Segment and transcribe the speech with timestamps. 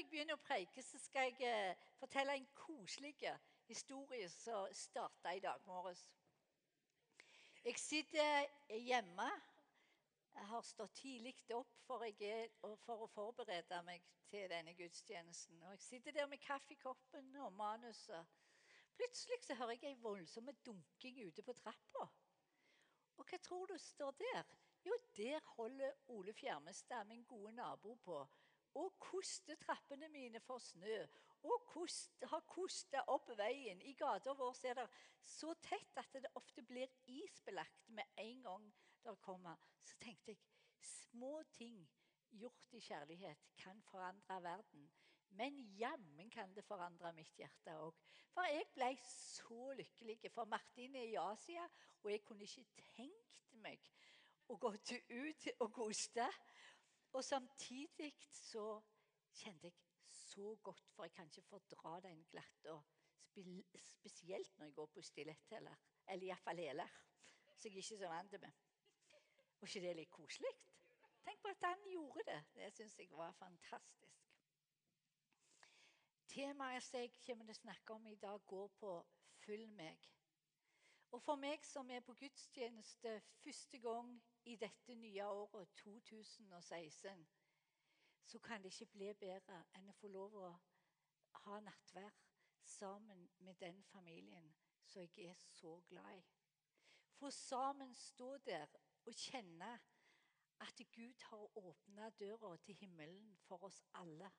[0.00, 3.12] jeg begynner å preike, så skal jeg eh, fortelle en koselig
[3.68, 6.06] historie som starta i dag morges.
[7.64, 9.28] Jeg sitter hjemme.
[10.30, 12.48] Jeg har stått tidlig opp for, jeg,
[12.86, 15.60] for, å forberede meg til denne gudstjenesten.
[15.66, 18.38] Og Jeg sitter der med kaffekoppen og manuset.
[18.96, 22.06] Plutselig så hører jeg ei voldsom dunking ute på trappa.
[23.18, 24.48] Og hva tror du står der?
[24.86, 28.22] Jo, der holder Ole Fjermestad, min gode nabo, på
[28.74, 30.98] og koste trappene mine for snø.
[31.42, 33.80] Og kost, har kosta opp veien.
[33.82, 34.88] I gata vår er det
[35.24, 38.66] så tett at det ofte blir isbelagt med en gang
[39.04, 39.56] det kommer.
[39.84, 40.40] Så tenkte jeg
[40.84, 41.80] små ting
[42.30, 44.90] gjort i kjærlighet kan forandre verden.
[45.30, 47.94] Men jammen kan det forandre mitt hjerte òg.
[48.34, 50.18] For jeg ble så lykkelig.
[50.34, 51.66] For Martin er i Asia,
[52.02, 53.90] og jeg kunne ikke tenkt meg
[54.50, 56.26] å gå ut og koste.
[57.12, 58.80] Og samtidig så
[59.34, 59.74] kjente jeg
[60.10, 62.80] så godt, for jeg kan ikke fordra den glatta.
[63.74, 65.76] Spesielt når jeg går på stiletthæler.
[66.08, 66.88] Eller iallfall hæler.
[67.56, 68.52] Som jeg ikke er så vant med.
[69.60, 70.52] Var ikke det litt koselig?
[71.24, 72.44] Tenk på at han gjorde det.
[72.54, 74.20] Det syns jeg var fantastisk.
[76.30, 78.92] Temaet jeg kommer til å snakke om i dag, går på
[79.42, 80.08] 'følg meg'.
[81.10, 87.28] Og for meg som er på gudstjeneste første gang i dette nye året, 2016,
[88.24, 90.50] så kan det ikke bli bedre enn å få lov å
[91.44, 92.14] ha nattvær
[92.64, 94.52] sammen med den familien
[94.86, 96.22] som jeg er så glad i.
[97.18, 98.66] Få sammen stå der
[99.06, 99.70] og kjenne
[100.60, 104.30] at Gud har åpna døra til himmelen for oss alle.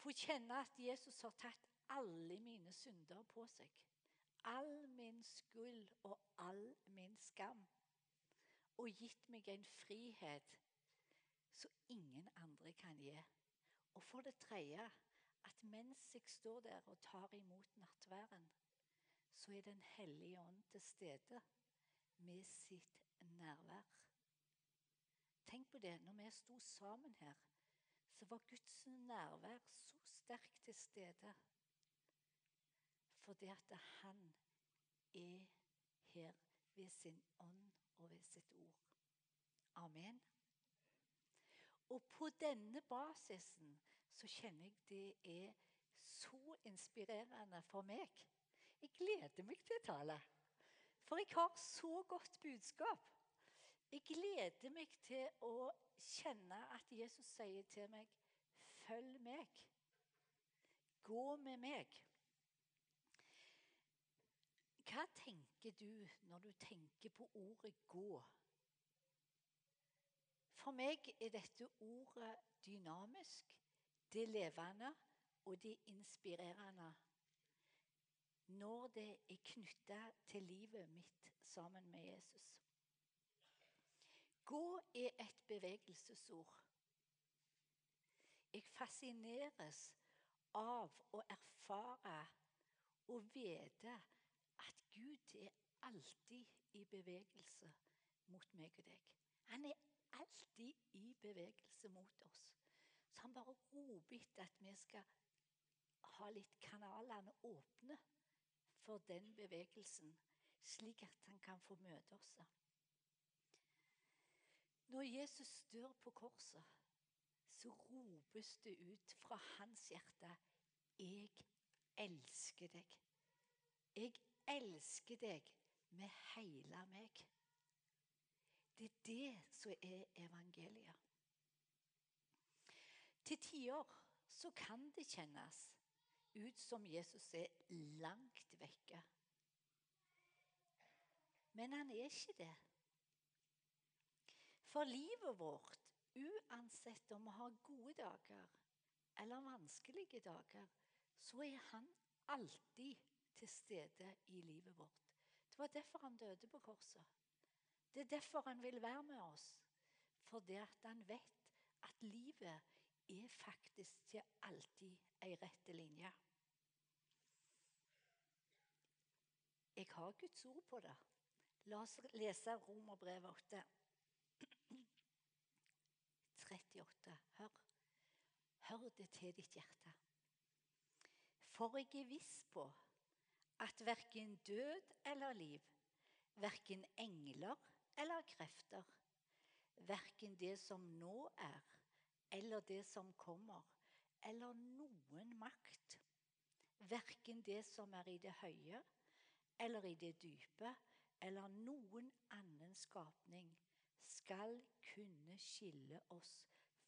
[0.00, 3.68] Få kjenne at Jesus har tatt alle mine synder på seg.
[4.44, 7.66] All min skyld og all min skam
[8.80, 10.58] og gitt meg en frihet
[11.60, 13.12] som ingen andre kan gi.
[13.94, 14.86] Og for det tredje
[15.44, 18.50] at mens jeg står der og tar imot nattværen,
[19.34, 21.40] så er Den hellige ånd til stede
[22.16, 23.82] med sitt nærvær.
[25.46, 26.00] Tenk på det.
[26.00, 27.34] Når vi sto sammen her,
[28.12, 31.34] så var Guds nærvær så sterkt til stede.
[33.18, 34.34] Fordi at han
[35.14, 35.46] er
[36.12, 36.32] her
[36.74, 37.69] ved sin ånd
[38.00, 38.80] og ved sitt ord.
[39.84, 40.20] Amen.
[41.88, 43.78] Og på denne basisen
[44.12, 45.52] så kjenner jeg det er
[46.04, 48.26] så inspirerende for meg.
[48.82, 50.18] Jeg gleder meg til å tale.
[51.04, 53.08] For jeg har så godt budskap.
[53.90, 58.06] Jeg gleder meg til å kjenne at Jesus sier til meg
[58.80, 59.64] 'Følg meg'.
[61.02, 62.09] Gå med meg.
[65.00, 68.24] Hva tenker du når du tenker på ordet 'gå'?
[70.54, 72.34] For meg er dette ordet
[72.66, 73.46] dynamisk,
[74.12, 74.90] det er levende
[75.44, 76.94] og det er inspirerende.
[78.46, 82.60] Når det er knytta til livet mitt sammen med Jesus.
[84.44, 86.60] Gå er et bevegelsesord.
[88.52, 89.92] Jeg fascineres
[90.54, 92.26] av å erfare
[93.08, 94.00] og vite
[94.60, 95.50] at Gud er
[95.88, 97.72] alltid i bevegelse
[98.26, 99.06] mot meg og deg.
[99.52, 99.78] Han er
[100.12, 102.42] alltid i bevegelse mot oss.
[103.10, 105.06] Så han bare roper etter at vi skal
[106.16, 107.98] ha litt kanalene åpne
[108.84, 110.16] for den bevegelsen,
[110.64, 112.34] slik at han kan få møte oss.
[114.90, 116.64] Når Jesus dør på korset,
[117.54, 120.36] så ropes det ut fra hans hjerte
[120.98, 121.30] 'Jeg
[121.96, 122.98] elsker deg'.
[123.96, 124.12] Jeg
[124.50, 125.52] elsker deg
[125.98, 127.22] med hele meg.
[128.78, 131.06] Det er det som er evangeliet.
[133.24, 133.96] Til tider
[134.30, 135.58] så kan det kjennes
[136.34, 137.46] ut som Jesus er
[138.00, 139.02] langt vekke.
[141.52, 142.54] Men han er ikke det.
[144.70, 145.80] For livet vårt,
[146.14, 148.46] uansett om vi har gode dager
[149.20, 150.66] eller vanskelige dager,
[151.18, 151.88] så er han
[152.28, 152.96] alltid
[153.40, 155.06] til stede i livet vårt.
[155.50, 157.06] Det var derfor han døde på korset.
[157.94, 159.56] Det er derfor han vil være med oss.
[160.24, 160.52] Fordi
[160.82, 161.40] han vet
[161.82, 162.60] at livet
[163.08, 166.12] er faktisk til alltid ei rette linje.
[169.76, 170.96] Jeg har Guds ord på det.
[171.64, 173.64] La oss lese Romerbrevet 8.
[176.36, 177.18] 38.
[177.38, 177.48] Hør.
[178.68, 179.94] Hør det til ditt hjerte.
[181.50, 182.70] For jeg er viss på
[183.60, 185.60] at verken død eller liv,
[186.34, 187.56] verken engler
[187.98, 188.82] eller krefter.
[189.76, 191.60] Verken det som nå er,
[192.32, 193.62] eller det som kommer,
[194.22, 195.98] eller noen makt,
[196.78, 198.82] verken det som er i det høye
[199.60, 200.74] eller i det dype,
[201.20, 203.50] eller noen annen skapning,
[204.04, 206.30] skal kunne skille oss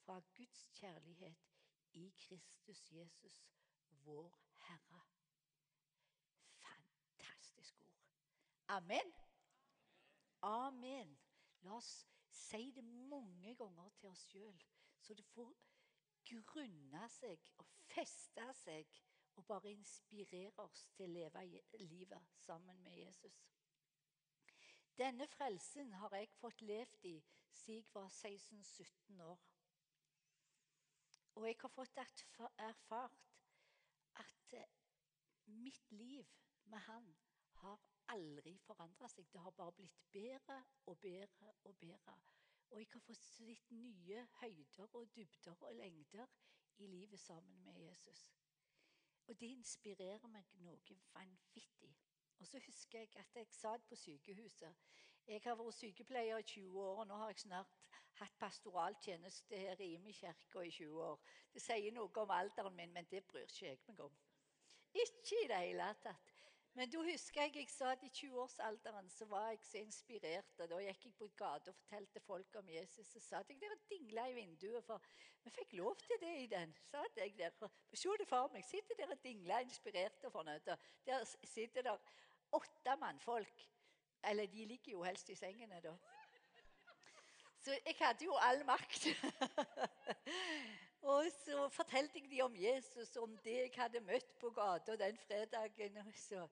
[0.04, 1.52] fra Guds kjærlighet
[2.00, 3.42] i Kristus Jesus,
[4.04, 5.02] vår Herre.
[6.62, 8.00] Fantastisk ord.
[8.72, 9.12] Amen.
[10.40, 11.18] Amen.
[11.60, 14.62] La oss si det mange ganger til oss sjøl,
[15.00, 15.50] så det får
[16.30, 18.96] grunne seg og feste seg
[19.36, 21.44] og bare inspirere oss til å leve
[21.82, 23.42] livet sammen med Jesus.
[24.96, 27.16] Denne frelsen har jeg fått levd i
[27.52, 29.40] siden jeg var 16-17 år.
[31.34, 32.00] Og jeg har fått
[32.56, 33.20] erfart
[34.24, 34.76] at eh,
[35.44, 36.28] mitt liv
[36.64, 37.14] med han
[37.60, 39.28] har aldri forandra seg.
[39.32, 42.16] Det har bare blitt bedre og bedre og bedre.
[42.70, 46.26] Og jeg har fått sett nye høyder og dybder og lengder
[46.78, 48.30] i livet sammen med Jesus.
[49.26, 51.92] Og det inspirerer meg noe vanvittig.
[52.40, 54.74] Og så husker jeg at jeg satt på sykehuset.
[55.26, 57.76] Jeg har vært sykepleier i 20 år, og nå har jeg snart
[58.18, 61.20] hatt pastoraltjeneste her i Imi kirke i 20 år.
[61.54, 64.16] Det sier noe om alderen min, men det bryr ikke jeg meg om.
[65.04, 66.31] Ikke i det hele tatt.
[66.74, 70.54] Men da husker jeg jeg sa at i 20-årsalderen, så var jeg så inspirert.
[70.56, 73.10] Da gikk jeg på gata og fortalte folk om Jesus.
[73.16, 75.02] Og sa at jeg der dingla i vinduet, for
[75.44, 76.72] vi fikk lov til det i den.
[76.88, 77.68] satt jeg der.
[77.92, 78.64] Se det for meg.
[78.64, 80.72] Sitter der og dingler inspirert og fornøyd.
[81.06, 81.98] Der sitter der
[82.52, 83.68] åtte mannfolk.
[84.24, 85.96] Eller de ligger jo helst i sengene, da.
[87.62, 89.06] Så jeg hadde jo all makt.
[91.12, 95.18] og så fortalte jeg dem om Jesus, om det jeg hadde møtt på gata den
[95.18, 95.96] fredagen.
[95.96, 96.48] Og så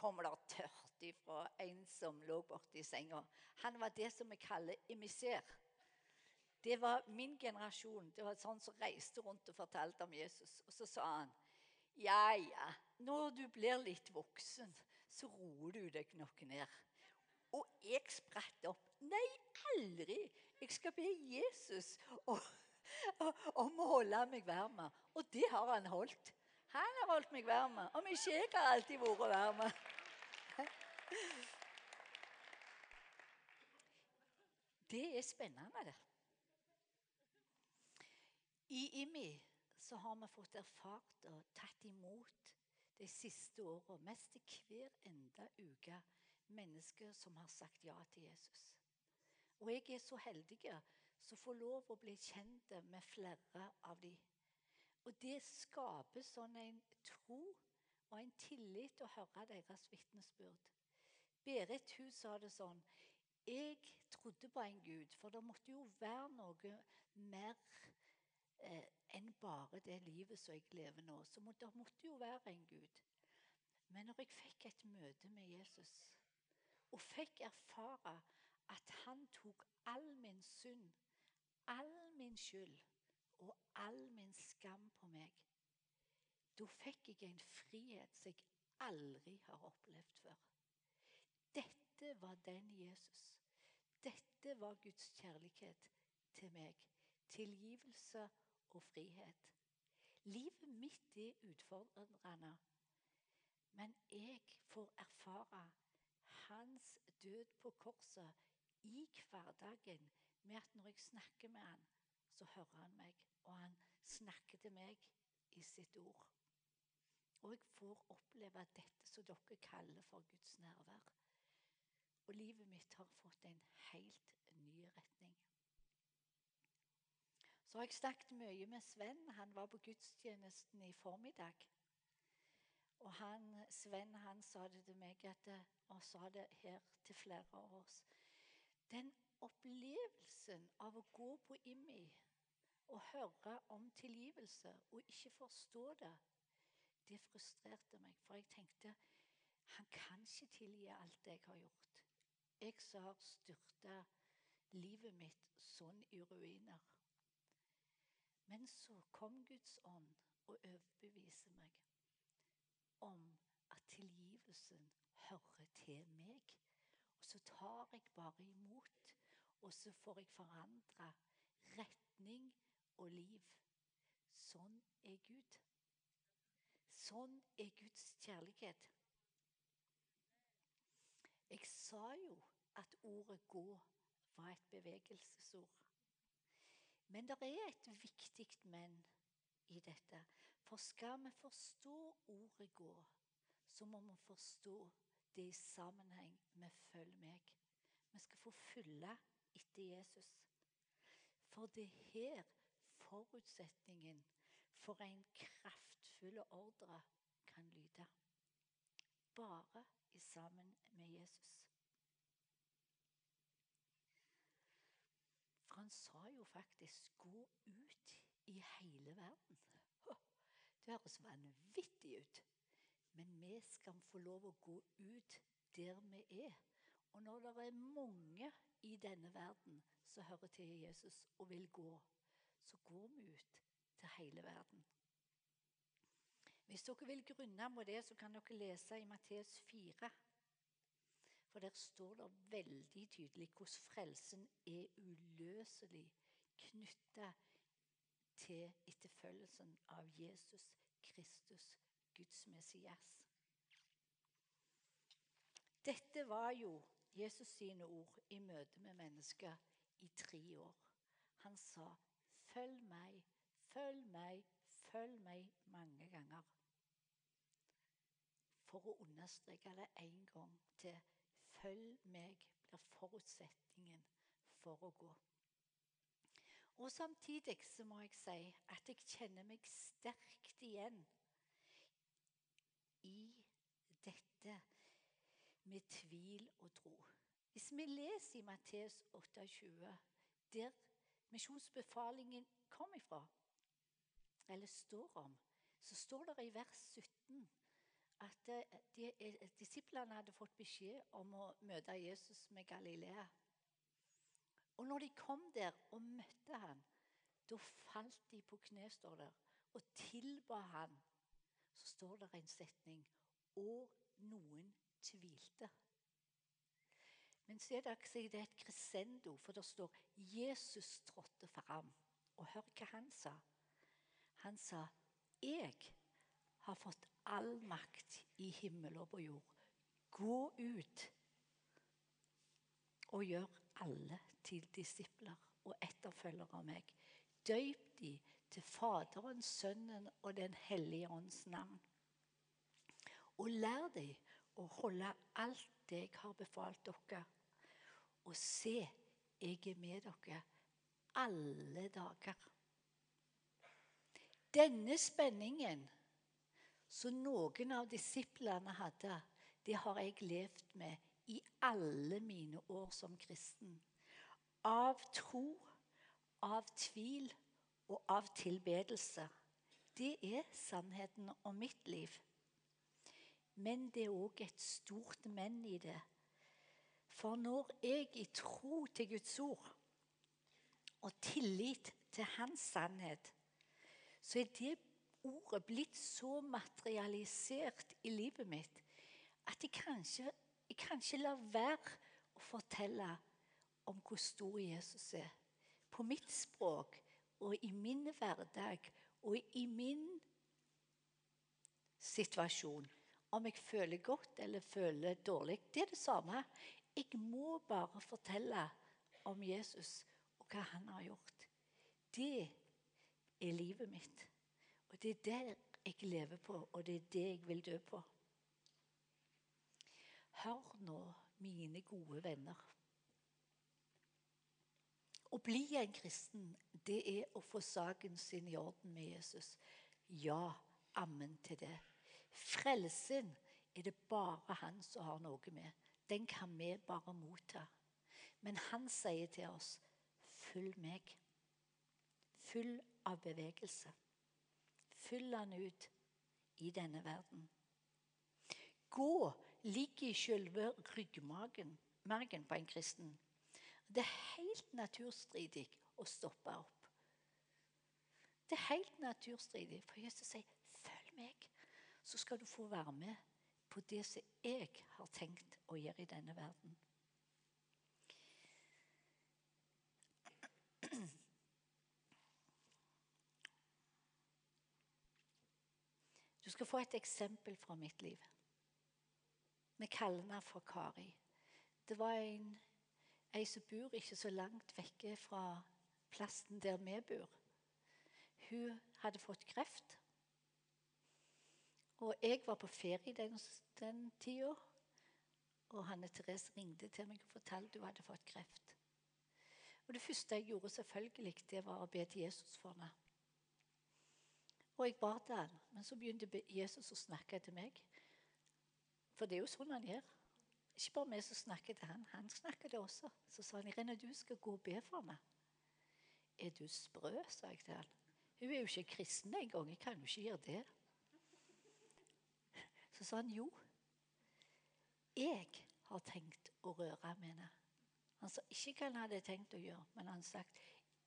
[0.00, 3.20] kommer det tørt ifra en som lå borti senga.
[3.64, 5.44] Han var det som vi kaller emissær.
[6.64, 8.12] Det var min generasjon.
[8.16, 10.60] Det var sånn som reiste rundt og fortalte om Jesus.
[10.68, 11.32] Og så sa han
[12.00, 12.68] ja, ja,
[13.04, 14.68] når du blir litt voksen,
[15.10, 16.78] så roer du deg nok ned.
[17.56, 18.84] Og jeg spratt opp.
[19.04, 19.26] Nei,
[19.74, 20.20] aldri!
[20.60, 21.96] Jeg skal be Jesus
[22.28, 24.80] om å holde meg varm.
[25.16, 26.32] Og det har han holdt.
[26.74, 27.78] Han har holdt meg varm.
[27.98, 29.64] Om ikke jeg har alltid vært varm.
[34.90, 35.94] Det er spennende.
[38.68, 39.40] I IMI
[39.78, 42.52] så har vi fått erfart og tatt imot
[42.98, 46.02] de siste åra, mest i hver enda uke,
[46.46, 48.76] mennesker som har sagt ja til Jesus.
[49.58, 50.58] Og jeg er så heldig
[51.20, 54.18] som får lov å bli kjent med flere av dem.
[55.04, 57.40] Og det skaper sånn en tro
[58.10, 60.66] og en tillit å høre deres vitnesbyrd.
[61.44, 62.82] Berit hun sa det sånn
[63.46, 63.76] Jeg
[64.12, 66.74] trodde på en Gud, for det måtte jo være noe
[67.32, 67.56] mer
[68.58, 71.16] eh, enn bare det livet som jeg lever nå.
[71.24, 72.98] Så må, det måtte jo være en Gud.
[73.90, 75.94] Men når jeg fikk et møte med Jesus
[76.90, 78.14] og fikk erfare
[78.70, 80.92] at han tok all min synd,
[81.66, 82.78] all min skyld
[83.38, 85.34] og all min skam på meg.
[86.58, 88.46] Da fikk jeg en frihet som jeg
[88.86, 90.49] aldri har opplevd før.
[92.00, 93.38] Dette var den Jesus.
[94.04, 95.90] Dette var Guds kjærlighet
[96.34, 96.78] til meg.
[97.28, 98.22] Tilgivelse
[98.70, 99.42] og frihet.
[100.24, 102.58] Livet mitt er utfordrende,
[103.72, 104.40] men jeg
[104.72, 105.70] får erfare
[106.48, 108.32] hans død på korset
[108.82, 110.10] i hverdagen
[110.42, 111.84] med at når jeg snakker med han,
[112.30, 113.14] så hører han meg,
[113.44, 114.96] og han snakker til meg
[115.50, 116.28] i sitt ord.
[117.42, 121.19] Og jeg får oppleve dette som dere kaller for Guds nærvær.
[122.30, 125.38] Og livet mitt har fått en helt ny retning.
[127.66, 129.28] Så har jeg snakket mye med Sven.
[129.28, 131.66] Han var på gudstjenesten i formiddag.
[133.00, 135.50] Og han, Sven han sa det til meg at,
[135.88, 137.98] og sa det her til flere av oss.
[138.94, 139.10] Den
[139.40, 142.04] opplevelsen av å gå på IMI
[142.94, 146.16] og høre om tilgivelse og ikke forstå det,
[147.08, 148.22] det frustrerte meg.
[148.22, 148.94] For jeg tenkte
[149.80, 151.89] han kan ikke tilgi alt jeg har gjort.
[152.60, 154.04] Jeg som har styrta
[154.72, 156.82] livet mitt sånn i ruiner.
[158.52, 160.10] Men så kom Guds ånd
[160.46, 161.78] og overbeviser meg
[163.06, 163.22] om
[163.70, 164.84] at tilgivelsen
[165.28, 166.52] hører til meg.
[167.16, 169.00] Og så tar jeg bare imot
[169.60, 171.12] og så får jeg forandre
[171.78, 172.54] retning
[172.96, 173.42] og liv.
[174.34, 175.58] Sånn er Gud.
[176.96, 178.88] Sånn er Guds kjærlighet.
[181.50, 182.36] Jeg sa jo
[182.76, 183.80] at ordet 'gå'
[184.36, 185.80] var et bevegelsesord.
[187.06, 189.04] Men det er et viktig 'men'
[189.68, 190.26] i dette.
[190.62, 193.04] For skal vi forstå ordet 'gå',
[193.70, 194.90] så må vi forstå
[195.36, 197.52] det i sammenheng med 'følg meg'.
[198.12, 199.18] Vi skal få følge
[199.54, 200.46] etter Jesus.
[201.48, 202.42] For det er her
[202.90, 204.24] forutsetningen
[204.78, 207.02] for en kraftfull ordre
[207.46, 208.06] kan lyde.
[209.34, 211.60] Bare i sammen med Jesus.
[215.68, 219.58] For han sa jo faktisk 'gå ut i hele verden'.
[220.86, 222.44] Det høres vanvittig ut.
[223.12, 225.40] Men vi skal få lov å gå ut
[225.76, 226.54] der vi er.
[227.12, 232.00] Og når det er mange i denne verden som hører til Jesus og vil gå,
[232.62, 233.64] så går vi ut
[233.98, 234.84] til hele verden.
[236.66, 240.10] Hvis dere vil grunne på det, så kan dere lese i Matteus 4.
[241.50, 246.12] For der står det veldig tydelig hvordan frelsen er uløselig
[246.56, 247.32] knytta
[248.36, 251.66] til etterfølgelsen av Jesus Kristus,
[252.14, 253.16] Guds Messias.
[255.84, 256.82] Dette var jo
[257.14, 259.56] Jesus sine ord i møte med mennesker
[260.00, 260.76] i tre år.
[261.36, 261.96] Han sa
[262.38, 263.24] 'følg meg',
[263.72, 266.42] 'følg meg', 'følg meg' mange ganger.
[268.70, 271.00] For å understreke det en gang til
[271.60, 274.04] 'følg meg' blir forutsetningen
[274.62, 275.10] for å gå.
[276.80, 281.02] Og Samtidig så må jeg si at jeg kjenner meg sterkt igjen
[283.02, 283.34] i
[284.04, 284.56] dette
[285.64, 286.94] med tvil og tro.
[287.52, 289.98] Hvis vi leser i Matteus 28,
[290.52, 290.70] der
[291.30, 293.26] misjonsbefalingen kom ifra,
[294.48, 295.36] eller står om,
[295.82, 297.48] så står det i vers 17
[298.20, 303.26] at eh, de, eh, disiplene hadde fått beskjed om å møte Jesus med Galilea.
[304.80, 306.82] Og når de kom der og møtte han,
[307.50, 307.58] da
[307.90, 309.38] falt de på kne, står der,
[309.74, 311.00] og tilba han.
[311.74, 313.04] Så står det en setning
[313.56, 315.68] Og noen tvilte.
[317.46, 321.88] Men er det, det er et crescendo, for det står Jesus trådte fram.
[322.36, 323.32] Og hør hva han sa.
[324.44, 324.86] Han sa,
[325.42, 325.99] 'Jeg
[326.66, 329.54] har fått all makt i himmel og på jord.
[330.10, 331.06] Gå ut
[333.10, 333.46] og gjør
[333.84, 336.92] alle til disipler og etterfølgere av meg.
[337.46, 338.12] Døyp de
[338.50, 341.80] til Faderen, Sønnen og Den hellige ånds navn.
[343.38, 344.08] Og lær de
[344.60, 347.24] å holde alt det jeg har befalt dere.
[348.28, 348.78] Og se,
[349.40, 350.42] jeg er med dere
[351.14, 352.34] alle dager.
[354.54, 355.88] Denne spenningen
[356.90, 359.20] som noen av disiplene hadde,
[359.66, 360.96] det har jeg levd med
[361.30, 363.76] i alle mine år som kristen.
[364.66, 365.44] Av tro,
[366.42, 367.30] av tvil
[367.90, 369.28] og av tilbedelse.
[369.96, 372.10] Det er sannheten om mitt liv.
[373.60, 375.98] Men det er òg et stort men i det.
[377.20, 379.72] For når jeg i tro til Guds ord
[381.02, 383.34] og tillit til Hans sannhet,
[384.22, 384.78] så er det
[385.26, 388.84] ordet blitt så materialisert i livet mitt
[389.50, 390.30] at jeg kanskje
[390.70, 391.96] jeg kan ikke la være
[392.38, 393.08] å fortelle
[393.90, 395.30] om hvor stor Jesus er.
[395.90, 396.94] På mitt språk
[397.42, 398.86] og i min hverdag
[399.26, 400.04] og i min
[401.98, 402.86] situasjon.
[403.34, 406.44] Om jeg føler godt eller føler dårlig, det er det samme.
[406.94, 408.64] Jeg må bare fortelle
[409.30, 410.04] om Jesus
[410.38, 411.34] og hva han har gjort.
[412.14, 412.46] Det
[413.40, 414.26] er livet mitt.
[414.90, 418.02] Og det er det jeg lever på, og det er det jeg vil dø på.
[420.42, 422.66] Hør nå, mine gode venner.
[425.30, 426.48] Å bli en kristen,
[426.86, 429.52] det er å få saken sin i orden med Jesus.
[430.08, 430.50] Ja,
[430.98, 431.76] ammen til det.
[432.32, 433.30] Frelsen
[433.74, 435.70] er det bare han som har noe med.
[436.10, 437.62] Den kan vi bare motta.
[438.40, 439.78] Men han sier til oss,
[440.34, 441.16] 'Følg meg'.
[442.40, 443.92] Full av bevegelse.
[445.00, 445.88] Fyll han ut
[446.60, 447.48] i denne verden.
[448.90, 451.78] Gå ligger i selve ryggmargen
[452.48, 453.18] på en kristen.
[453.88, 455.66] Det er helt naturstridig
[455.96, 456.90] å stoppe opp.
[458.50, 461.48] Det er helt naturstridig, for Jesus sier 'følg meg',
[462.04, 463.16] så skal du få være med
[463.70, 466.76] på det som jeg har tenkt å gjøre i denne verden.
[476.44, 478.24] Du skal få et eksempel fra mitt liv.
[479.76, 481.16] Vi kaller henne for Kari.
[481.88, 482.60] Det var en,
[483.32, 485.62] ei som bor ikke så langt vekke fra
[486.12, 487.30] plassen der vi bor.
[488.50, 489.98] Hun hadde fått kreft.
[491.96, 493.40] Og jeg var på ferie den,
[493.80, 494.52] den tida.
[495.68, 498.76] Og Hanne Therese ringte til meg og fortalte hun hadde fått kreft.
[499.88, 502.92] Og Det første jeg gjorde, selvfølgelig, det var å be til Jesus for henne.
[504.80, 507.76] Og jeg ba til han, men så begynte Jesus å snakke til meg.
[509.12, 510.06] For det er jo sånn han gjør.
[510.72, 513.10] Ikke bare vi som snakker til han, han snakker det også.
[513.28, 515.20] Så sa han Irene, du skal gå og be for meg.
[516.40, 517.92] Er du sprø, sa jeg til han.
[518.40, 519.68] Hun er jo ikke kristen engang.
[519.68, 520.64] Jeg kan jo ikke gjøre det.
[522.96, 523.50] Så sa han jo.
[525.12, 525.48] Jeg
[525.90, 527.50] har tenkt å røre henne.
[528.24, 530.40] Han sa ikke hva han hadde tenkt å gjøre, men han sa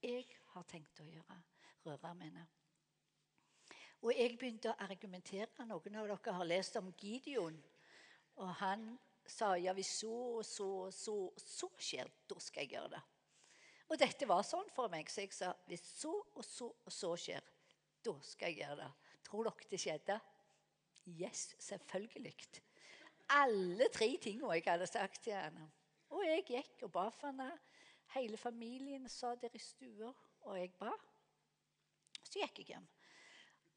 [0.03, 1.41] jeg har tenkt å gjøre,
[1.85, 2.51] røre henne.
[4.03, 5.65] Og jeg begynte å argumentere.
[5.67, 7.55] Noen av dere har lest om Gideon.
[8.43, 8.89] Og han
[9.29, 13.01] sa ja, hvis så og så, så, så skjer, da skal jeg gjøre det.
[13.91, 17.13] Og dette var sånn for meg, så jeg sa hvis så og så og så
[17.19, 17.43] skjer,
[18.03, 18.89] da skal jeg gjøre det.
[19.27, 20.17] Tror dere det skjedde?
[21.13, 22.33] Yes, selvfølgelig.
[23.37, 25.69] Alle tre tingene jeg hadde sagt til henne.
[26.13, 27.49] Og jeg gikk og ba for henne.
[28.13, 30.11] Hele familien sa der i stua,
[30.43, 30.91] og jeg ba.
[32.19, 32.92] Så gikk jeg hjem.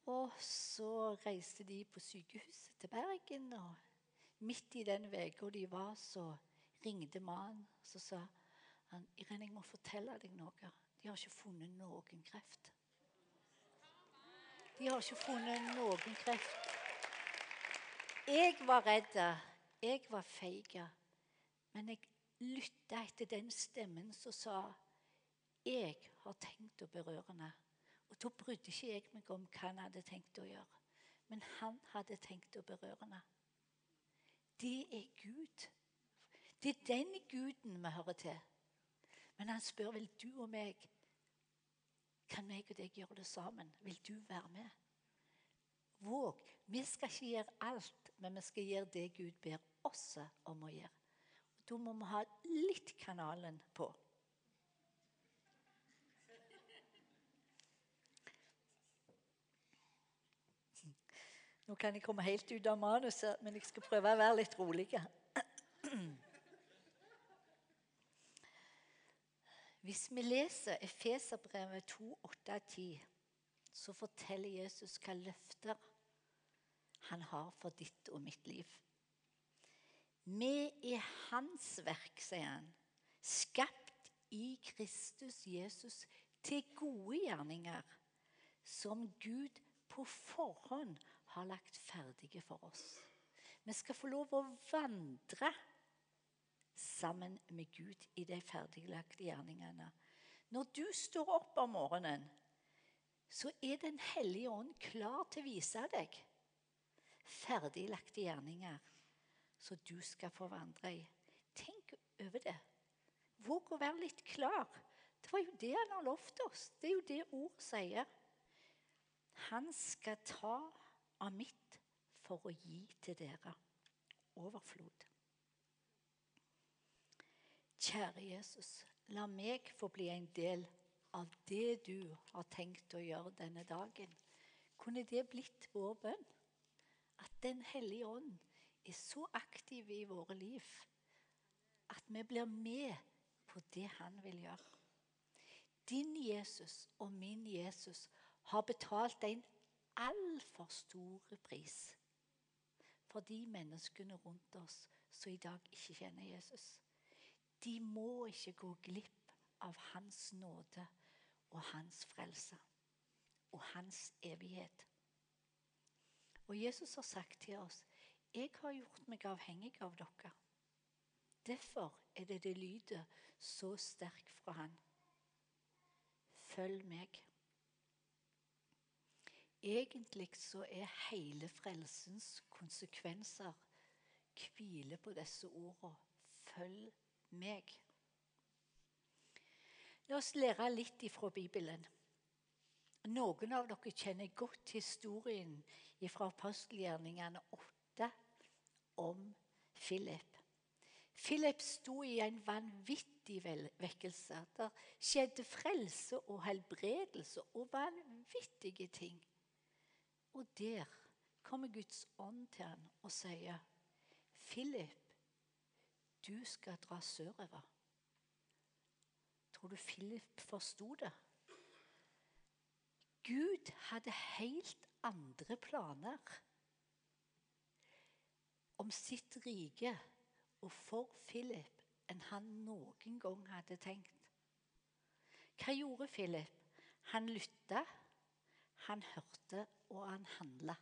[0.07, 3.53] Og så reiste de på sykehuset til Bergen.
[3.53, 3.75] og
[4.39, 6.35] Midt i den uka de var, så
[6.85, 8.21] ringte mannen og sa
[8.91, 10.71] han, Irene, jeg må fortelle deg noe.
[11.01, 12.71] De har ikke funnet noen kreft.
[14.79, 16.71] De har ikke funnet noen kreft.
[18.27, 19.15] Jeg var redd.
[19.81, 20.79] Jeg var feig.
[21.73, 21.99] Men jeg
[22.39, 24.57] lytta etter den stemmen som sa
[25.67, 27.51] jeg har tenkt å berøre henne.
[28.09, 30.83] Og Da brydde ikke jeg meg om hva han hadde tenkt å gjøre.
[31.27, 33.21] Men han hadde tenkt å berøre henne.
[34.61, 35.67] Det er Gud.
[36.63, 38.39] Det er den guden vi hører til.
[39.37, 40.87] Men han spør vil du og meg
[42.27, 43.69] Kan meg og deg gjøre det sammen?
[43.79, 44.69] Vil du være med?
[46.03, 46.41] Våg.
[46.65, 50.71] Vi skal ikke gjøre alt, men vi skal gjøre det Gud ber oss om å
[50.73, 50.91] gjøre.
[51.69, 53.87] Da må vi ha litt kanalen på.
[61.67, 64.53] Nå kan jeg komme helt ut av manuset, men jeg skal prøve å være litt
[64.59, 64.87] rolig.
[69.83, 72.07] Hvis vi leser Efeserbrevet 2,
[72.47, 73.01] 8-10,
[73.75, 75.75] så forteller Jesus hva løfter
[77.09, 78.67] han har for ditt og mitt liv.
[80.27, 82.71] Vi er hans verk, sier han,
[83.23, 86.01] skapt i Kristus Jesus
[86.43, 87.83] til gode gjerninger,
[88.63, 90.97] som Gud på forhånd
[91.37, 92.83] har lagt ferdige for oss.
[93.63, 95.51] Vi skal få lov å vandre
[96.77, 99.89] sammen med Gud i de ferdiglagte gjerningene.
[100.55, 102.23] Når du står opp om morgenen,
[103.29, 106.13] så er Den hellige ånd klar til å vise deg
[107.27, 108.77] ferdiglagte gjerninger
[109.57, 111.01] så du skal få vandre i.
[111.57, 112.57] Tenk over det.
[113.47, 114.67] Våg å være litt klar.
[115.21, 116.69] Det var jo det han har lovt oss.
[116.79, 118.11] Det er jo det ordet sier.
[119.49, 120.55] Han skal ta
[121.23, 121.79] av mitt
[122.25, 123.53] for å gi til dere.
[124.37, 125.05] Overflod.
[127.87, 128.71] Kjære Jesus,
[129.15, 130.65] la meg få bli en del
[131.17, 134.11] av det du har tenkt å gjøre denne dagen.
[134.77, 136.27] Kunne det blitt vår bønn?
[137.23, 138.37] At Den hellige ånd
[138.85, 140.65] er så aktiv i våre liv
[141.89, 142.95] at vi blir med
[143.47, 144.73] på det han vil gjøre.
[145.89, 148.09] Din Jesus og min Jesus
[148.51, 149.43] har betalt en
[149.97, 151.95] altfor store pris
[153.05, 156.65] for de menneskene rundt oss som i dag ikke kjenner Jesus.
[157.63, 159.31] De må ikke gå glipp
[159.65, 160.85] av Hans nåde
[161.49, 162.57] og Hans frelse
[163.51, 164.87] og Hans evighet.
[166.47, 167.83] Og Jesus har sagt til oss
[168.33, 170.31] jeg har gjort meg avhengig av dere.
[171.47, 173.05] Derfor er det det lyder
[173.39, 174.77] så sterkt fra Han.
[176.53, 177.23] Følg meg.
[179.63, 183.53] Egentlig så er hele frelsens konsekvenser
[184.37, 185.95] hvile på disse ordene.
[186.47, 186.91] Følg
[187.41, 187.73] meg.
[190.07, 191.83] La oss lære litt ifra Bibelen.
[193.11, 195.57] Noen av dere kjenner godt historien
[196.11, 198.09] fra apostelgjerningene 8
[199.03, 199.23] om
[199.75, 200.37] Philip.
[201.17, 203.39] Philip sto i en vanvittig
[203.81, 204.41] vekkelse.
[204.57, 209.17] Det skjedde frelse og helbredelse og vanvittige ting.
[210.37, 210.85] Og der
[211.43, 213.57] kommer Guds ånd til han og sier,
[214.45, 214.99] 'Philip,
[216.27, 217.61] du skal dra sørover.'
[219.53, 221.11] Tror du Philip forsto det?
[223.23, 226.17] Gud hadde helt andre planer
[228.77, 229.95] om sitt rike
[230.61, 234.21] og for Philip enn han noen gang hadde tenkt.
[235.57, 236.53] Hva gjorde Philip?
[237.15, 237.81] Han lytta,
[238.87, 240.75] han hørte, og han handla.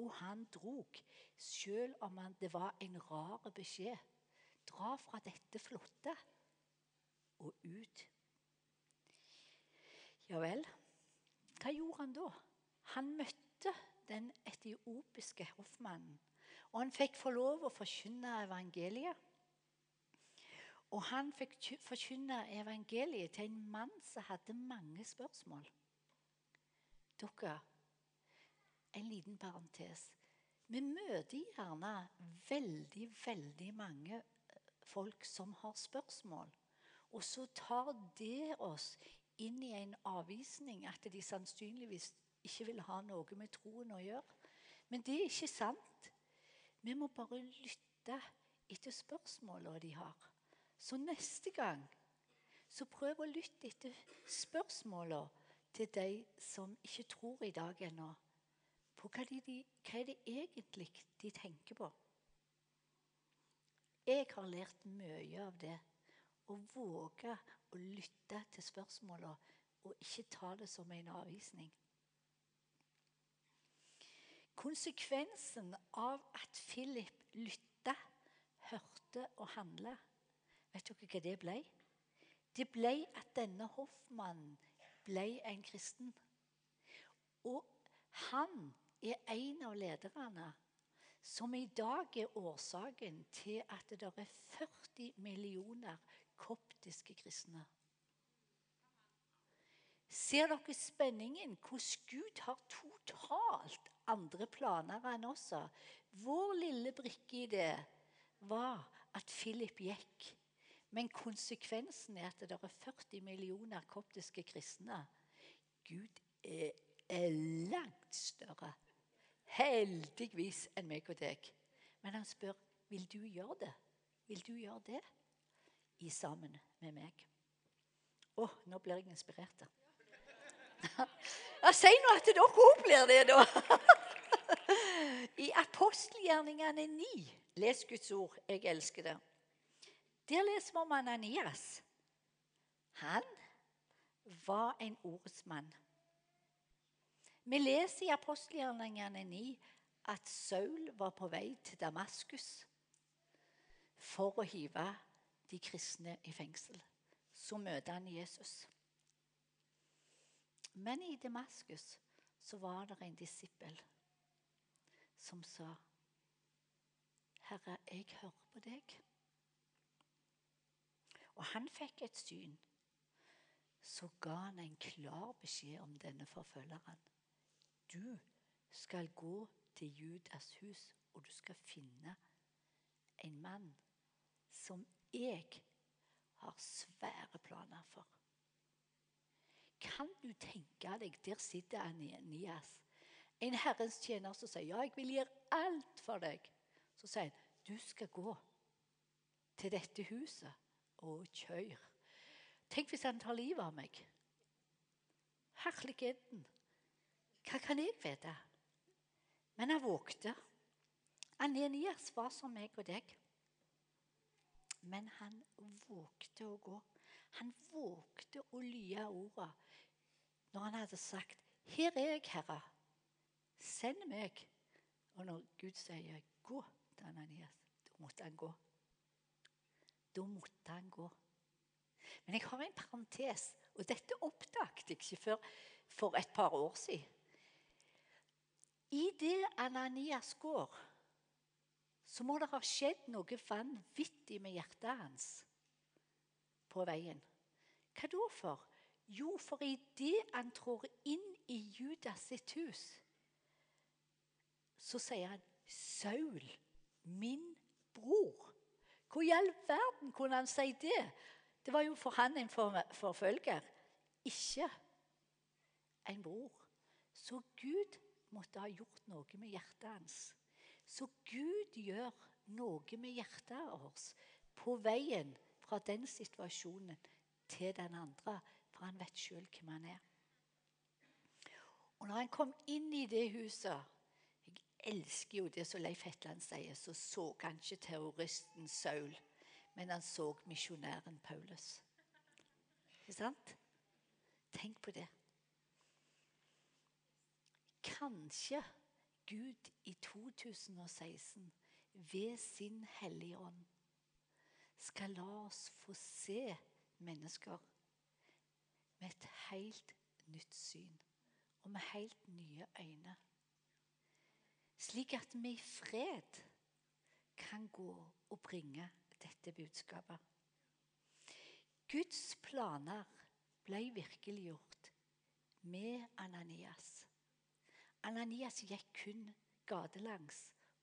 [0.00, 1.00] Og han drog,
[1.36, 3.96] selv om han, det var en rar beskjed.
[4.70, 6.14] Dra fra dette flotte
[7.40, 8.06] og ut.
[10.30, 10.62] Ja vel,
[11.60, 12.28] hva gjorde han da?
[12.94, 13.72] Han møtte
[14.08, 16.18] den etiopiske hoffmannen.
[16.70, 19.26] Og han fikk få lov å forkynne evangeliet.
[20.94, 25.66] Og han fikk forkynne evangeliet til en mann som hadde mange spørsmål.
[27.20, 27.58] Dere,
[28.92, 30.10] en liten parentes.
[30.70, 32.08] Vi møter gjerne
[32.48, 36.50] veldig, veldig mange eh, folk som har spørsmål.
[37.12, 38.92] Og så tar det oss
[39.42, 42.12] inn i en avvisning at de sannsynligvis
[42.46, 44.36] ikke vil ha noe med troen å gjøre.
[44.88, 46.10] Men det er ikke sant.
[46.82, 48.20] Vi må bare lytte
[48.70, 50.16] etter spørsmålene de har.
[50.78, 51.82] Så neste gang
[52.70, 53.96] så prøv å lytte etter
[54.30, 55.24] spørsmåla
[55.74, 58.12] til de som ikke tror i dag ennå.
[59.00, 59.56] På hva, de,
[59.88, 60.88] hva er det egentlig
[61.22, 61.88] de tenker på?
[64.06, 65.78] Jeg har lært mye av det.
[66.50, 67.32] Å våge
[67.70, 69.30] å lytte til spørsmåla
[69.86, 71.70] og ikke ta det som en avvisning.
[74.60, 77.94] Konsekvensen av at Philip lytta,
[78.68, 79.94] hørte og handla,
[80.70, 81.56] Vet dere hva det ble?
[82.54, 84.58] Det ble at denne hoffmannen
[85.06, 86.12] ble en kristen.
[87.48, 87.64] Og
[88.28, 88.70] han
[89.02, 90.48] er en av lederne
[91.22, 95.98] som i dag er årsaken til at det er 40 millioner
[96.40, 97.62] koptiske kristne.
[100.10, 101.54] Ser dere spenningen?
[101.60, 105.52] Hvordan Gud har totalt andre planer enn oss.
[106.24, 107.72] Vår lille brikke i det
[108.50, 108.82] var
[109.14, 110.32] at Philip gikk
[110.90, 114.98] men konsekvensen er at det er 40 millioner koptiske kristne.
[115.86, 116.70] Gud er,
[117.08, 117.28] er
[117.70, 118.72] langt større,
[119.56, 121.50] heldigvis, enn meg og deg.
[122.02, 122.56] Men han spør
[122.90, 123.72] vil du gjøre det.
[124.26, 125.00] Vil du gjøre det
[126.06, 127.26] i sammen med meg?
[128.38, 129.66] Å, nå blir jeg inspirert.
[131.60, 133.42] Ja, si nå at dere òg blir det, da.
[135.44, 137.10] I apostelgjerningene 9
[137.60, 138.38] Les Guds ord.
[138.48, 139.16] Jeg elsker det.
[140.30, 141.82] Der leser vi om Ananias.
[143.02, 143.28] Han
[144.46, 145.68] var en ordets mann.
[147.50, 149.58] Vi leser i apostelgjerningene 9
[150.12, 152.44] at Saul var på vei til Damaskus
[153.98, 154.84] for å hive
[155.50, 156.78] de kristne i fengsel.
[157.34, 158.52] Så møter han Jesus.
[160.78, 161.88] Men i Damaskus
[162.38, 163.82] så var det en disippel
[165.18, 165.74] som sa,
[167.42, 168.98] 'Herre, jeg hører på deg.'
[171.34, 172.58] Og han fikk et syn.
[173.82, 176.98] Så ga han en klar beskjed om denne forfølgeren.
[177.92, 178.18] Du
[178.70, 182.16] skal gå til Judas hus, og du skal finne
[183.24, 183.76] en mann
[184.50, 185.62] som jeg
[186.36, 188.08] har svære planer for.
[189.80, 192.76] Kan du tenke deg, der sitter Ananias,
[193.40, 196.44] en Herrens tjener som sier ja, jeg vil gjøre alt for deg.
[197.00, 198.34] Så sier han du skal gå
[199.60, 200.52] til dette huset
[201.04, 201.76] og kjør.
[202.70, 204.00] Tenk hvis han tar livet av meg.
[205.64, 206.44] Herligheten.
[207.48, 208.34] Hva kan jeg vite?
[209.56, 210.34] Men han vågte.
[211.40, 213.14] Anenias var som meg og deg.
[214.88, 215.36] Men han
[215.88, 216.78] vågte å gå.
[217.38, 219.50] Han vågte å lye ordet
[220.50, 221.38] når han hadde sagt
[221.70, 222.60] 'Her er jeg, Herre.
[223.58, 224.46] Send meg.'
[225.14, 226.64] Og når Gud sier 'gå'
[226.96, 228.52] til Ananias, da måtte han gå.
[230.16, 231.10] Da måtte han gå.
[232.24, 235.36] Men jeg har en parentes, og dette oppdaget jeg ikke før
[235.96, 237.19] for et par år siden.
[238.90, 240.78] I det Ananias går,
[242.06, 245.28] så må det ha skjedd noe vanvittig med hjertet hans
[246.70, 247.20] på veien.
[247.94, 248.66] Hva da for?
[249.10, 252.82] Jo, for idet han trår inn i Judas sitt hus,
[254.80, 256.46] så sier han 'Saul,
[257.04, 257.56] min
[257.94, 258.50] bror'.
[259.10, 261.10] Hvor i all verden kunne han si det?
[261.66, 263.60] Det var jo for han en forfølger,
[264.24, 264.70] ikke
[266.08, 266.52] en bror.
[267.12, 267.98] Så Gud
[268.34, 270.18] måtte ha gjort noe med hjertet hans.
[270.86, 272.10] Så Gud gjør
[272.56, 274.26] noe med hjertet vårt
[274.58, 276.98] på veien fra den situasjonen
[277.50, 278.40] til den andre,
[278.70, 280.00] for han vet sjøl hvem han er.
[282.00, 283.96] Og når han kom inn i det huset
[284.80, 286.74] Jeg elsker jo det som Leif Hetland sier.
[286.74, 289.12] Så så han ikke terroristen Saul,
[289.74, 291.82] men han så misjonæren Paulus.
[292.94, 293.56] Ikke sant?
[294.56, 295.06] Tenk på det.
[297.82, 298.62] Kanskje
[299.26, 301.52] Gud i 2016
[301.92, 303.64] ved sin Hellige Ånd
[304.78, 306.56] skal la oss få se
[306.98, 307.58] mennesker
[309.00, 309.94] med et helt
[310.32, 310.98] nytt syn
[311.64, 313.16] og med helt nye øyne.
[314.76, 316.40] Slik at vi i fred
[317.36, 317.92] kan gå
[318.30, 318.90] og bringe
[319.22, 320.18] dette budskapet.
[321.92, 323.04] Guds planer
[323.64, 324.92] ble virkeliggjort
[325.62, 327.09] med Ananias.
[328.02, 329.26] Ananias gikk kun
[329.68, 330.38] gatelangs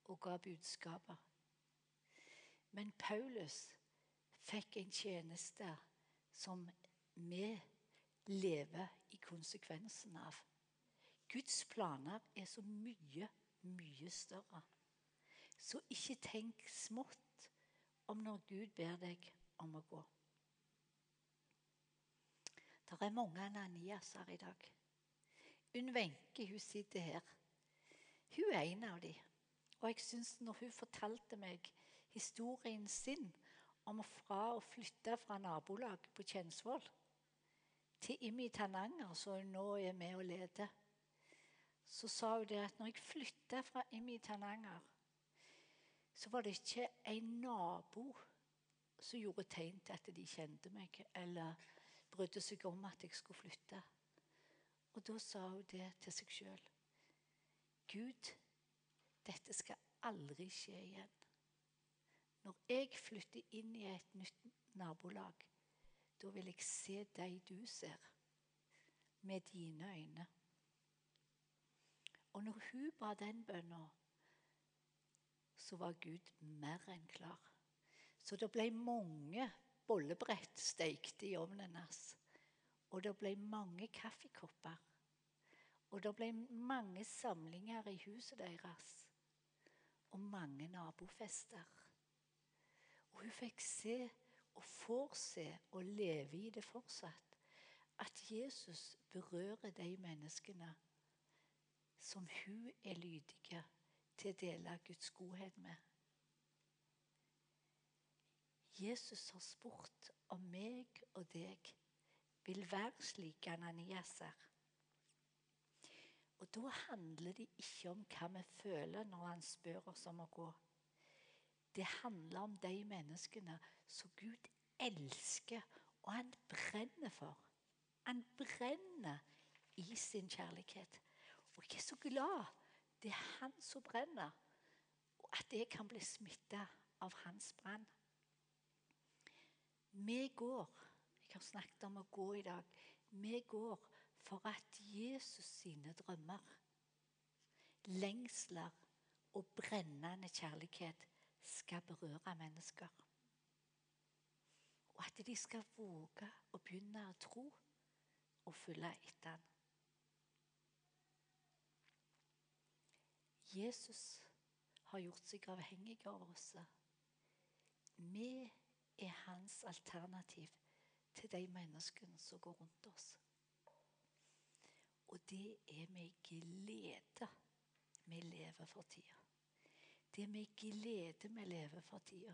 [0.06, 1.18] og ga budskaper.
[2.72, 3.68] Men Paulus
[4.48, 5.70] fikk en tjeneste
[6.34, 6.68] som
[7.16, 7.50] vi
[8.28, 10.36] lever i konsekvensen av.
[11.34, 13.30] Guds planer er så mye,
[13.62, 14.62] mye større.
[15.58, 17.50] Så ikke tenk smått
[18.08, 19.32] om når Gud ber deg
[19.64, 20.04] om å gå.
[22.88, 24.77] Det er mange Ananiaser i dag.
[25.76, 27.22] Unn Wenche hun sitter her.
[28.36, 29.16] Hun er en av dem.
[29.82, 31.74] Og jeg synes når hun fortalte meg
[32.14, 33.34] historien sin
[33.86, 36.84] om fra å flytte fra nabolaget på Kjensvoll
[38.02, 40.68] til Imi Tananger, som hun nå er med og leder
[41.88, 44.80] så sa hun det at når jeg flytta fra Imi Tananger,
[46.16, 48.16] så var det ikke en nabo
[49.00, 51.54] som gjorde tegn til at de kjente meg, eller
[52.12, 53.82] brydde seg om at jeg skulle flytte.
[54.98, 56.62] Og da sa hun det til seg sjøl.
[57.94, 58.30] Gud,
[59.30, 59.78] dette skal
[60.10, 61.12] aldri skje igjen.
[62.48, 64.48] Når jeg flytter inn i et nytt
[64.82, 65.46] nabolag,
[66.18, 68.10] da vil jeg se de du ser,
[69.22, 70.26] med dine øyne.
[72.34, 73.84] Og når hun ba den bønna,
[75.58, 77.54] så var Gud mer enn klar.
[78.18, 79.46] Så det ble mange
[79.86, 82.16] bollebrett steikt i ovnen hans.
[82.90, 84.87] Og det ble mange kaffekopper.
[85.90, 89.08] Og det ble mange samlinger i huset deres.
[90.12, 91.64] Og mange nabofester.
[93.14, 94.10] Og hun fikk se,
[94.56, 97.38] og får se, og leve i det fortsatt,
[98.00, 100.76] at Jesus berører de menneskene
[102.00, 103.64] som hun er lydige
[104.18, 105.76] til å dele Guds godhet med.
[108.78, 111.72] Jesus har spurt om meg og deg
[112.46, 114.47] vil være slik Ananias er.
[116.40, 120.30] Og Da handler det ikke om hva vi føler når han spør oss om å
[120.32, 120.48] gå.
[121.76, 125.62] Det handler om de menneskene som Gud elsker,
[126.04, 127.38] og han brenner for.
[128.10, 129.20] Han brenner
[129.78, 131.02] i sin kjærlighet.
[131.56, 132.46] Og jeg er så glad
[133.02, 134.32] det er han som brenner,
[135.20, 136.64] og at jeg kan bli smitta
[137.02, 137.86] av hans brann.
[139.92, 140.74] Vi går
[141.28, 142.64] Jeg har snakket om å gå i dag.
[143.10, 143.82] Vi går
[144.26, 146.38] for at Jesus sine drømmer,
[147.86, 148.70] lengsler
[149.34, 151.08] og brennende kjærlighet
[151.44, 152.88] skal berøre mennesker.
[154.94, 157.46] Og at de skal våge å begynne å tro
[158.46, 159.46] og følge etter ham.
[163.54, 164.02] Jesus
[164.92, 166.50] har gjort seg avhengig av oss.
[167.98, 168.32] Vi
[168.98, 170.52] er hans alternativ
[171.16, 173.08] til de menneskene som går rundt oss.
[175.08, 177.28] Og det er med glede
[178.06, 179.16] vi lever for tida.
[180.16, 182.34] Det er med glede vi lever for tida.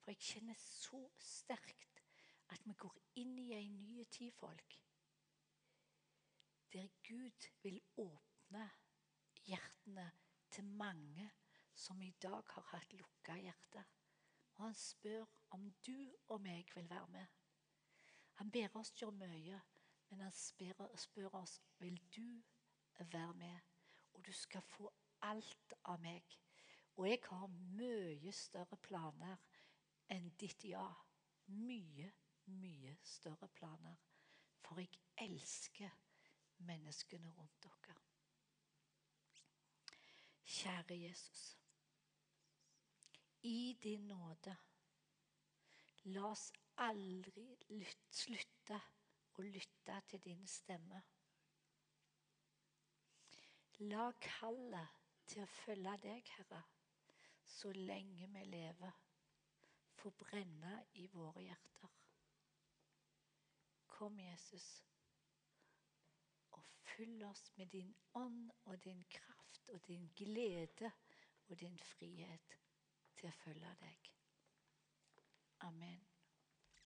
[0.00, 2.02] For jeg kjenner så sterkt
[2.50, 4.78] at vi går inn i ei ny tid, folk.
[6.72, 8.70] Der Gud vil åpne
[9.44, 10.10] hjertene
[10.50, 11.30] til mange
[11.74, 13.84] som i dag har hatt lukka hjerte.
[14.54, 17.26] Og han spør om du og meg vil være med.
[18.40, 19.60] Han ber oss gjøre mye,
[20.10, 22.42] men han spør, spør oss vil du
[22.98, 23.58] være med.
[24.12, 24.90] Og du skal få
[25.22, 26.36] alt av meg.
[26.96, 27.46] Og jeg har
[27.78, 29.38] mye større planer
[30.10, 30.88] enn ditt ja.
[31.50, 32.10] Mye,
[32.44, 33.96] mye større planer.
[34.60, 35.94] For jeg elsker
[36.66, 37.96] menneskene rundt dere.
[40.44, 41.56] Kjære Jesus.
[43.42, 44.56] I din nåde,
[46.12, 47.46] la oss aldri
[48.10, 48.80] slutte
[49.38, 51.02] å lytte til din stemme.
[53.80, 54.98] La kallet
[55.30, 56.60] til å følge deg, Herre,
[57.46, 58.98] så lenge vi lever,
[59.96, 61.96] få brenne i våre hjerter.
[63.86, 64.68] Kom, Jesus,
[66.56, 70.92] og fyll oss med din ånd og din kraft og din glede
[71.48, 72.56] og din frihet
[73.16, 74.14] til å følge deg.
[75.68, 76.09] Amen.